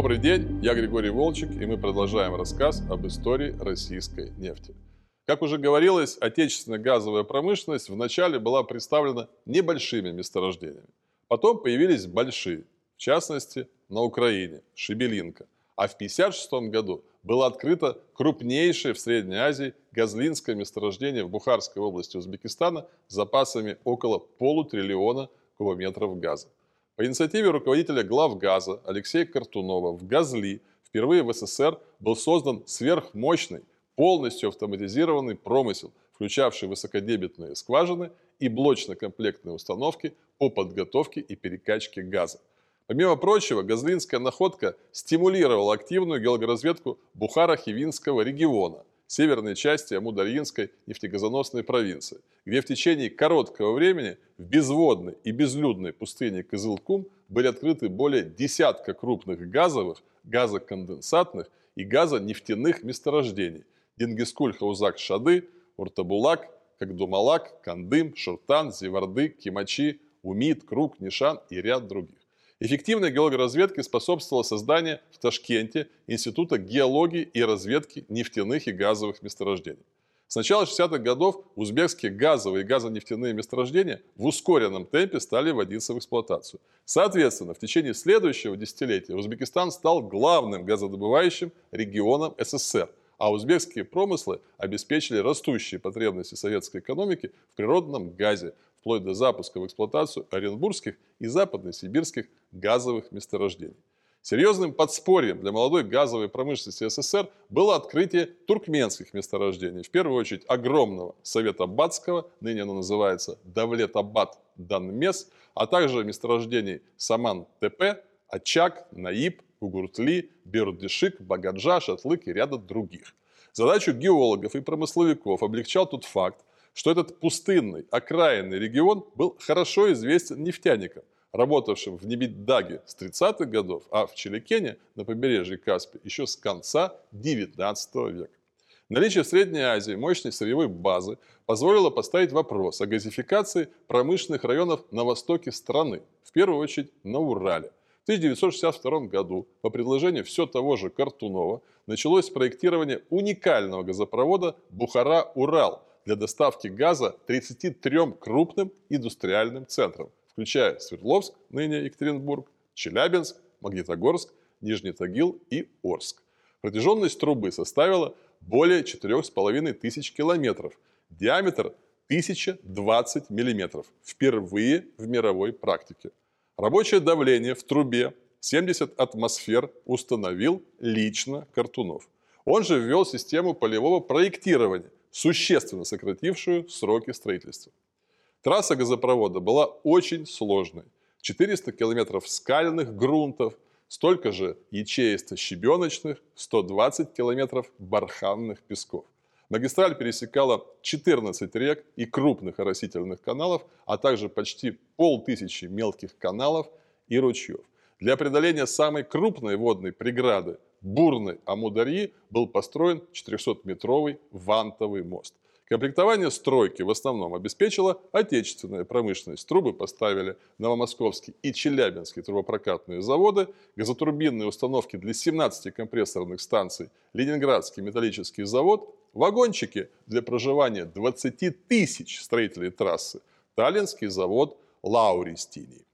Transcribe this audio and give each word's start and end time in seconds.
Добрый 0.00 0.16
день, 0.16 0.60
я 0.62 0.72
Григорий 0.72 1.10
Волчек, 1.10 1.50
и 1.50 1.66
мы 1.66 1.76
продолжаем 1.76 2.34
рассказ 2.34 2.82
об 2.88 3.06
истории 3.06 3.54
российской 3.60 4.30
нефти. 4.38 4.74
Как 5.26 5.42
уже 5.42 5.58
говорилось, 5.58 6.16
отечественная 6.18 6.78
газовая 6.78 7.22
промышленность 7.22 7.90
вначале 7.90 8.38
была 8.38 8.62
представлена 8.62 9.28
небольшими 9.44 10.10
месторождениями. 10.10 10.88
Потом 11.28 11.58
появились 11.58 12.06
большие, 12.06 12.64
в 12.96 12.98
частности, 12.98 13.68
на 13.90 14.00
Украине, 14.00 14.62
Шебелинка. 14.74 15.44
А 15.76 15.86
в 15.86 15.92
1956 15.92 16.70
году 16.72 17.04
было 17.22 17.46
открыто 17.46 17.98
крупнейшее 18.14 18.94
в 18.94 18.98
Средней 18.98 19.36
Азии 19.36 19.74
газлинское 19.92 20.56
месторождение 20.56 21.24
в 21.24 21.28
Бухарской 21.28 21.82
области 21.82 22.16
Узбекистана 22.16 22.86
с 23.06 23.14
запасами 23.14 23.76
около 23.84 24.16
полутриллиона 24.18 25.28
кубометров 25.58 26.18
газа. 26.18 26.48
По 27.00 27.06
инициативе 27.06 27.48
руководителя 27.48 28.02
главгаза 28.02 28.82
Алексея 28.84 29.24
Картунова 29.24 29.92
в 29.92 30.06
Газли 30.06 30.60
впервые 30.84 31.22
в 31.22 31.32
СССР 31.32 31.78
был 31.98 32.14
создан 32.14 32.62
сверхмощный, 32.66 33.62
полностью 33.96 34.50
автоматизированный 34.50 35.34
промысел, 35.34 35.92
включавший 36.12 36.68
высокодебетные 36.68 37.56
скважины 37.56 38.10
и 38.38 38.50
блочно-комплектные 38.50 39.54
установки 39.54 40.12
по 40.36 40.50
подготовке 40.50 41.20
и 41.20 41.36
перекачке 41.36 42.02
газа. 42.02 42.38
Помимо 42.86 43.16
прочего, 43.16 43.62
газлинская 43.62 44.20
находка 44.20 44.76
стимулировала 44.92 45.72
активную 45.72 46.20
геологоразведку 46.20 46.98
Бухаро-Хивинского 47.14 48.22
региона, 48.22 48.84
северной 49.10 49.56
части 49.56 49.94
Амударьинской 49.94 50.70
нефтегазоносной 50.86 51.64
провинции, 51.64 52.20
где 52.46 52.60
в 52.60 52.64
течение 52.64 53.10
короткого 53.10 53.72
времени 53.72 54.16
в 54.38 54.44
безводной 54.44 55.16
и 55.24 55.32
безлюдной 55.32 55.92
пустыне 55.92 56.44
Кызылкум 56.44 57.08
были 57.28 57.48
открыты 57.48 57.88
более 57.88 58.22
десятка 58.22 58.94
крупных 58.94 59.50
газовых, 59.50 59.98
газоконденсатных 60.22 61.50
и 61.74 61.82
газонефтяных 61.82 62.84
месторождений– 62.84 63.64
Дингискуль, 63.96 64.54
Хаузак, 64.54 65.00
Шады, 65.00 65.48
Уртабулак, 65.76 66.48
Кагдумалак, 66.78 67.60
Кандым, 67.62 68.14
Шуртан, 68.14 68.72
Зеварды, 68.72 69.28
Кимачи, 69.28 70.00
Умид, 70.22 70.62
Круг, 70.62 71.00
Нишан 71.00 71.40
и 71.50 71.60
ряд 71.60 71.88
других. 71.88 72.19
Эффективной 72.62 73.10
геологоразведке 73.10 73.82
способствовало 73.82 74.42
создание 74.42 75.00
в 75.12 75.18
Ташкенте 75.18 75.88
Института 76.06 76.58
геологии 76.58 77.22
и 77.22 77.42
разведки 77.42 78.04
нефтяных 78.10 78.68
и 78.68 78.72
газовых 78.72 79.22
месторождений. 79.22 79.82
С 80.28 80.36
начала 80.36 80.64
60-х 80.64 80.98
годов 80.98 81.42
узбекские 81.56 82.12
газовые 82.12 82.62
и 82.62 82.66
газонефтяные 82.66 83.32
месторождения 83.32 84.02
в 84.14 84.26
ускоренном 84.26 84.84
темпе 84.84 85.20
стали 85.20 85.52
вводиться 85.52 85.94
в 85.94 85.98
эксплуатацию. 85.98 86.60
Соответственно, 86.84 87.54
в 87.54 87.58
течение 87.58 87.94
следующего 87.94 88.58
десятилетия 88.58 89.14
Узбекистан 89.14 89.72
стал 89.72 90.02
главным 90.02 90.66
газодобывающим 90.66 91.52
регионом 91.72 92.34
СССР, 92.38 92.90
а 93.16 93.32
узбекские 93.32 93.84
промыслы 93.84 94.42
обеспечили 94.58 95.16
растущие 95.16 95.80
потребности 95.80 96.34
советской 96.34 96.82
экономики 96.82 97.32
в 97.54 97.56
природном 97.56 98.14
газе, 98.14 98.52
вплоть 98.80 99.02
до 99.02 99.14
запуска 99.14 99.60
в 99.60 99.66
эксплуатацию 99.66 100.26
оренбургских 100.30 100.96
и 101.20 101.26
западно-сибирских 101.26 102.26
газовых 102.52 103.12
месторождений. 103.12 103.76
Серьезным 104.22 104.74
подспорьем 104.74 105.40
для 105.40 105.50
молодой 105.50 105.82
газовой 105.82 106.28
промышленности 106.28 106.86
СССР 106.86 107.30
было 107.48 107.76
открытие 107.76 108.26
туркменских 108.26 109.14
месторождений. 109.14 109.82
В 109.82 109.90
первую 109.90 110.18
очередь 110.18 110.44
огромного 110.46 111.14
Совета 111.22 111.66
Бадского, 111.66 112.30
ныне 112.40 112.62
оно 112.62 112.74
называется 112.74 113.38
Давлет-Абад 113.44 114.38
Данмес, 114.56 115.30
а 115.54 115.66
также 115.66 116.04
месторождений 116.04 116.82
Саман-ТП, 116.98 118.04
Очаг, 118.28 118.86
Наиб, 118.92 119.40
Угуртли, 119.60 120.30
Бердышик, 120.44 121.20
Багаджа, 121.20 121.80
Шатлык 121.80 122.28
и 122.28 122.32
ряда 122.32 122.58
других. 122.58 123.14
Задачу 123.52 123.92
геологов 123.92 124.54
и 124.54 124.60
промысловиков 124.60 125.42
облегчал 125.42 125.86
тот 125.86 126.04
факт, 126.04 126.44
что 126.74 126.90
этот 126.90 127.18
пустынный, 127.20 127.86
окраинный 127.90 128.58
регион 128.58 129.04
был 129.14 129.36
хорошо 129.40 129.92
известен 129.92 130.42
нефтяникам, 130.42 131.02
работавшим 131.32 131.96
в 131.96 132.06
Небиддаге 132.06 132.82
с 132.86 132.96
30-х 132.96 133.44
годов, 133.44 133.84
а 133.90 134.06
в 134.06 134.14
Челикене 134.14 134.76
на 134.94 135.04
побережье 135.04 135.58
Каспия 135.58 136.00
еще 136.04 136.26
с 136.26 136.36
конца 136.36 136.96
19 137.12 137.94
века. 138.12 138.30
Наличие 138.88 139.22
в 139.22 139.26
Средней 139.26 139.60
Азии 139.60 139.94
мощной 139.94 140.32
сырьевой 140.32 140.68
базы 140.68 141.18
позволило 141.46 141.90
поставить 141.90 142.32
вопрос 142.32 142.80
о 142.80 142.86
газификации 142.86 143.68
промышленных 143.86 144.42
районов 144.44 144.80
на 144.90 145.04
востоке 145.04 145.52
страны, 145.52 146.02
в 146.24 146.32
первую 146.32 146.58
очередь 146.58 146.90
на 147.04 147.20
Урале. 147.20 147.70
В 148.00 148.10
1962 148.10 149.00
году 149.06 149.46
по 149.60 149.70
предложению 149.70 150.24
все 150.24 150.46
того 150.46 150.76
же 150.76 150.90
Картунова 150.90 151.62
началось 151.86 152.30
проектирование 152.30 153.02
уникального 153.10 153.82
газопровода 153.84 154.56
Бухара-Урал– 154.70 155.82
для 156.04 156.16
доставки 156.16 156.68
газа 156.68 157.16
33 157.26 158.12
крупным 158.18 158.72
индустриальным 158.88 159.66
центрам, 159.66 160.10
включая 160.32 160.78
Свердловск, 160.78 161.34
ныне 161.50 161.84
Екатеринбург, 161.84 162.50
Челябинск, 162.74 163.36
Магнитогорск, 163.60 164.32
Нижний 164.60 164.92
Тагил 164.92 165.40
и 165.50 165.68
Орск. 165.82 166.22
Протяженность 166.60 167.18
трубы 167.18 167.52
составила 167.52 168.14
более 168.40 168.82
4,5 168.82 169.72
тысяч 169.74 170.12
километров, 170.12 170.78
диаметр 171.10 171.74
1020 172.06 173.30
миллиметров, 173.30 173.86
впервые 174.04 174.86
в 174.98 175.06
мировой 175.06 175.52
практике. 175.52 176.10
Рабочее 176.56 177.00
давление 177.00 177.54
в 177.54 177.62
трубе 177.62 178.14
70 178.40 178.98
атмосфер 178.98 179.70
установил 179.84 180.62
лично 180.78 181.46
Картунов. 181.54 182.08
Он 182.44 182.64
же 182.64 182.78
ввел 182.78 183.06
систему 183.06 183.54
полевого 183.54 184.00
проектирования, 184.00 184.90
существенно 185.10 185.84
сократившую 185.84 186.68
сроки 186.68 187.12
строительства. 187.12 187.72
Трасса 188.42 188.74
газопровода 188.74 189.38
была 189.40 189.66
очень 189.66 190.26
сложной. 190.26 190.84
400 191.20 191.72
километров 191.72 192.26
скальных 192.26 192.96
грунтов, 192.96 193.54
столько 193.86 194.32
же 194.32 194.56
ячеисто-щебеночных, 194.70 196.16
120 196.36 197.12
километров 197.12 197.70
барханных 197.78 198.62
песков. 198.62 199.04
Магистраль 199.50 199.94
пересекала 199.94 200.64
14 200.80 201.54
рек 201.56 201.84
и 201.96 202.06
крупных 202.06 202.58
оросительных 202.60 203.20
каналов, 203.20 203.62
а 203.84 203.98
также 203.98 204.30
почти 204.30 204.78
полтысячи 204.96 205.66
мелких 205.66 206.16
каналов 206.16 206.66
и 207.08 207.18
ручьев. 207.18 207.60
Для 207.98 208.16
преодоления 208.16 208.66
самой 208.66 209.04
крупной 209.04 209.56
водной 209.56 209.92
преграды 209.92 210.56
бурной 210.80 211.40
Амударьи 211.44 212.14
был 212.30 212.46
построен 212.46 213.02
400-метровый 213.12 214.18
вантовый 214.30 215.04
мост. 215.04 215.34
Комплектование 215.70 216.32
стройки 216.32 216.82
в 216.82 216.90
основном 216.90 217.32
обеспечила 217.32 218.00
отечественная 218.10 218.84
промышленность. 218.84 219.46
Трубы 219.46 219.72
поставили 219.72 220.36
Новомосковский 220.58 221.36
и 221.42 221.52
Челябинский 221.52 222.22
трубопрокатные 222.22 223.02
заводы, 223.02 223.46
газотурбинные 223.76 224.48
установки 224.48 224.96
для 224.96 225.14
17 225.14 225.72
компрессорных 225.72 226.40
станций, 226.40 226.90
Ленинградский 227.12 227.84
металлический 227.84 228.42
завод, 228.42 228.92
вагончики 229.12 229.88
для 230.08 230.22
проживания 230.22 230.86
20 230.86 231.68
тысяч 231.68 232.20
строителей 232.20 232.72
трассы, 232.72 233.20
Таллинский 233.54 234.08
завод 234.08 234.58
Лауристиний. 234.82 235.86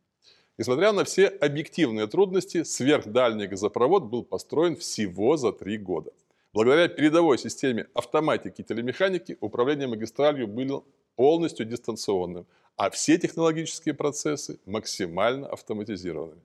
Несмотря 0.56 0.92
на 0.92 1.04
все 1.04 1.26
объективные 1.26 2.06
трудности, 2.06 2.62
сверхдальний 2.62 3.46
газопровод 3.46 4.04
был 4.04 4.24
построен 4.24 4.76
всего 4.76 5.36
за 5.36 5.52
три 5.52 5.76
года. 5.76 6.12
Благодаря 6.56 6.88
передовой 6.88 7.36
системе 7.36 7.86
автоматики 7.92 8.62
и 8.62 8.64
телемеханики 8.64 9.36
управление 9.42 9.88
магистралью 9.88 10.48
было 10.48 10.84
полностью 11.14 11.66
дистанционным, 11.66 12.46
а 12.76 12.88
все 12.88 13.18
технологические 13.18 13.92
процессы 13.92 14.58
максимально 14.64 15.48
автоматизированными. 15.48 16.40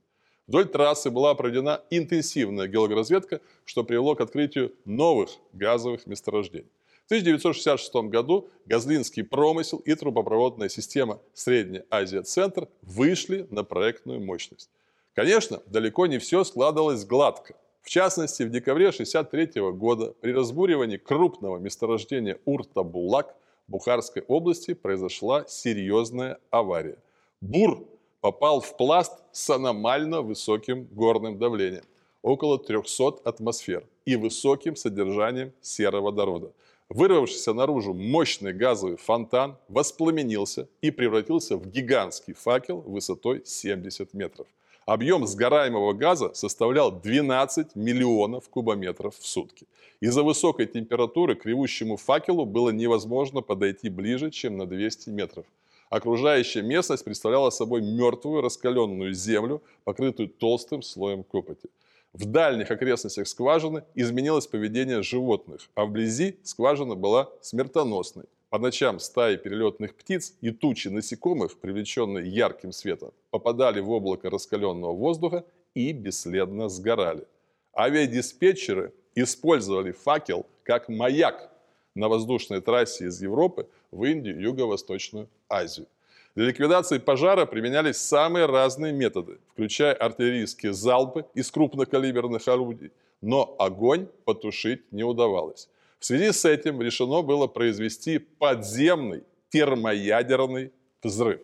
Вдоль 0.46 0.68
трассы 0.68 1.10
была 1.10 1.34
проведена 1.34 1.80
интенсивная 1.88 2.66
геологоразведка, 2.66 3.40
что 3.64 3.84
привело 3.84 4.14
к 4.14 4.20
открытию 4.20 4.74
новых 4.84 5.30
газовых 5.54 6.06
месторождений. 6.06 6.68
В 7.04 7.06
1966 7.06 7.94
году 8.10 8.50
Газлинский 8.66 9.24
промысел 9.24 9.78
и 9.78 9.94
трубопроводная 9.94 10.68
система 10.68 11.20
Средняя 11.32 11.86
Азия-Центр 11.88 12.68
вышли 12.82 13.46
на 13.48 13.64
проектную 13.64 14.20
мощность. 14.20 14.68
Конечно, 15.14 15.62
далеко 15.64 16.06
не 16.06 16.18
все 16.18 16.44
складывалось 16.44 17.06
гладко. 17.06 17.54
В 17.82 17.90
частности, 17.90 18.44
в 18.44 18.50
декабре 18.50 18.88
1963 18.88 19.60
года 19.72 20.14
при 20.20 20.32
разбуривании 20.32 20.96
крупного 20.96 21.58
месторождения 21.58 22.38
Урта-Булак 22.46 23.34
Бухарской 23.68 24.22
области 24.22 24.74
произошла 24.74 25.44
серьезная 25.46 26.38
авария. 26.50 26.98
Бур 27.40 27.84
попал 28.20 28.60
в 28.60 28.76
пласт 28.76 29.12
с 29.32 29.50
аномально 29.50 30.22
высоким 30.22 30.88
горным 30.92 31.38
давлением, 31.38 31.84
около 32.22 32.58
300 32.58 33.20
атмосфер, 33.24 33.84
и 34.04 34.16
высоким 34.16 34.76
содержанием 34.76 35.52
сероводорода– 35.60 36.52
Вырвавшийся 36.94 37.54
наружу 37.54 37.94
мощный 37.94 38.52
газовый 38.52 38.98
фонтан 38.98 39.56
воспламенился 39.68 40.68
и 40.82 40.90
превратился 40.90 41.56
в 41.56 41.66
гигантский 41.66 42.34
факел 42.34 42.82
высотой 42.82 43.46
70 43.46 44.12
метров. 44.12 44.46
Объем 44.86 45.26
сгораемого 45.26 45.92
газа 45.92 46.34
составлял 46.34 46.90
12 46.90 47.76
миллионов 47.76 48.48
кубометров 48.48 49.16
в 49.16 49.26
сутки. 49.26 49.66
Из-за 50.00 50.24
высокой 50.24 50.66
температуры 50.66 51.36
к 51.36 51.46
ревущему 51.46 51.96
факелу 51.96 52.44
было 52.44 52.70
невозможно 52.70 53.42
подойти 53.42 53.88
ближе, 53.88 54.32
чем 54.32 54.56
на 54.56 54.66
200 54.66 55.10
метров. 55.10 55.46
Окружающая 55.88 56.62
местность 56.62 57.04
представляла 57.04 57.50
собой 57.50 57.82
мертвую 57.82 58.40
раскаленную 58.40 59.14
землю, 59.14 59.62
покрытую 59.84 60.28
толстым 60.28 60.82
слоем 60.82 61.22
копоти. 61.22 61.68
В 62.12 62.24
дальних 62.24 62.70
окрестностях 62.70 63.28
скважины 63.28 63.84
изменилось 63.94 64.48
поведение 64.48 65.02
животных, 65.02 65.68
а 65.74 65.84
вблизи 65.84 66.38
скважина 66.42 66.96
была 66.96 67.30
смертоносной. 67.40 68.24
По 68.52 68.58
ночам 68.58 69.00
стаи 69.00 69.36
перелетных 69.36 69.94
птиц 69.94 70.34
и 70.42 70.50
тучи 70.50 70.88
насекомых, 70.88 71.56
привлеченные 71.56 72.28
ярким 72.28 72.70
светом, 72.72 73.12
попадали 73.30 73.80
в 73.80 73.90
облако 73.90 74.28
раскаленного 74.28 74.92
воздуха 74.92 75.46
и 75.72 75.90
бесследно 75.92 76.68
сгорали. 76.68 77.26
Авиадиспетчеры 77.74 78.92
использовали 79.14 79.92
факел 79.92 80.44
как 80.64 80.90
маяк 80.90 81.50
на 81.94 82.10
воздушной 82.10 82.60
трассе 82.60 83.06
из 83.06 83.22
Европы 83.22 83.70
в 83.90 84.04
Индию 84.04 84.38
Юго-Восточную 84.38 85.28
Азию. 85.48 85.86
Для 86.34 86.48
ликвидации 86.48 86.98
пожара 86.98 87.46
применялись 87.46 87.96
самые 87.96 88.44
разные 88.44 88.92
методы, 88.92 89.38
включая 89.54 89.94
артиллерийские 89.94 90.74
залпы 90.74 91.24
из 91.32 91.50
крупнокалиберных 91.50 92.46
орудий, 92.48 92.90
но 93.22 93.56
огонь 93.58 94.08
потушить 94.26 94.92
не 94.92 95.04
удавалось. 95.04 95.70
В 96.02 96.04
связи 96.04 96.32
с 96.32 96.44
этим 96.44 96.82
решено 96.82 97.22
было 97.22 97.46
произвести 97.46 98.18
подземный 98.18 99.22
термоядерный 99.50 100.72
взрыв. 101.00 101.42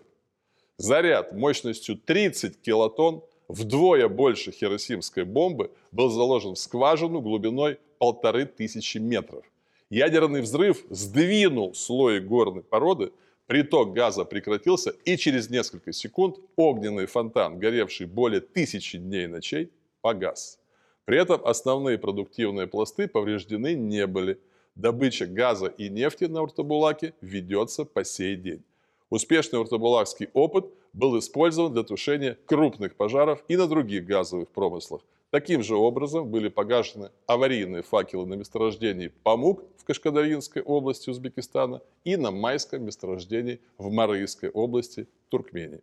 Заряд 0.78 1.32
мощностью 1.32 1.96
30 1.96 2.60
килотонн, 2.60 3.22
вдвое 3.46 4.08
больше 4.08 4.50
хиросимской 4.50 5.22
бомбы, 5.25 5.70
был 5.93 6.10
заложен 6.10 6.56
в 6.56 6.58
скважину 6.58 7.20
глубиной 7.20 7.78
полторы 7.99 8.46
тысячи 8.46 8.99
метров. 8.99 9.44
Ядерный 9.90 10.40
взрыв 10.40 10.84
сдвинул 10.90 11.72
слои 11.76 12.19
горной 12.19 12.64
породы, 12.64 13.12
Приток 13.46 13.93
газа 13.93 14.25
прекратился, 14.25 14.90
и 15.04 15.16
через 15.16 15.49
несколько 15.50 15.93
секунд 15.93 16.37
огненный 16.56 17.06
фонтан, 17.06 17.61
горевший 17.61 18.06
более 18.08 18.40
тысячи 18.40 18.99
дней 18.99 19.25
и 19.25 19.28
ночей, 19.28 19.70
погас. 20.00 20.58
При 21.08 21.16
этом 21.16 21.40
основные 21.46 21.96
продуктивные 21.96 22.66
пласты 22.66 23.08
повреждены 23.08 23.72
не 23.72 24.06
были. 24.06 24.38
Добыча 24.78 25.26
газа 25.26 25.66
и 25.66 25.90
нефти 25.90 26.25
на 26.25 26.40
Уртабулаке 26.40 27.12
ведется 27.20 27.84
по 27.84 28.04
сей 28.04 28.36
день. 28.36 28.62
Успешный 29.10 29.58
уртабулакский 29.58 30.30
опыт 30.32 30.72
был 30.94 31.19
использован 31.19 31.75
для 31.75 31.82
тушения 31.82 32.38
крупных 32.46 32.94
пожаров 32.94 33.44
и 33.48 33.56
на 33.56 33.66
других 33.66 34.06
газовых 34.06 34.48
промыслах– 34.48 35.02
Таким 35.30 35.62
же 35.62 35.76
образом 35.76 36.30
были 36.30 36.48
погашены 36.48 37.10
аварийные 37.26 37.82
факелы 37.82 38.26
на 38.26 38.34
месторождении 38.34 39.12
Памук 39.22 39.62
в 39.76 39.84
Кашкадаринской 39.84 40.62
области 40.62 41.10
Узбекистана 41.10 41.82
и 42.04 42.16
на 42.16 42.30
майском 42.30 42.82
месторождении 42.82 43.60
в 43.76 43.90
Марыйской 43.90 44.48
области 44.48 45.06
Туркмении. 45.28 45.82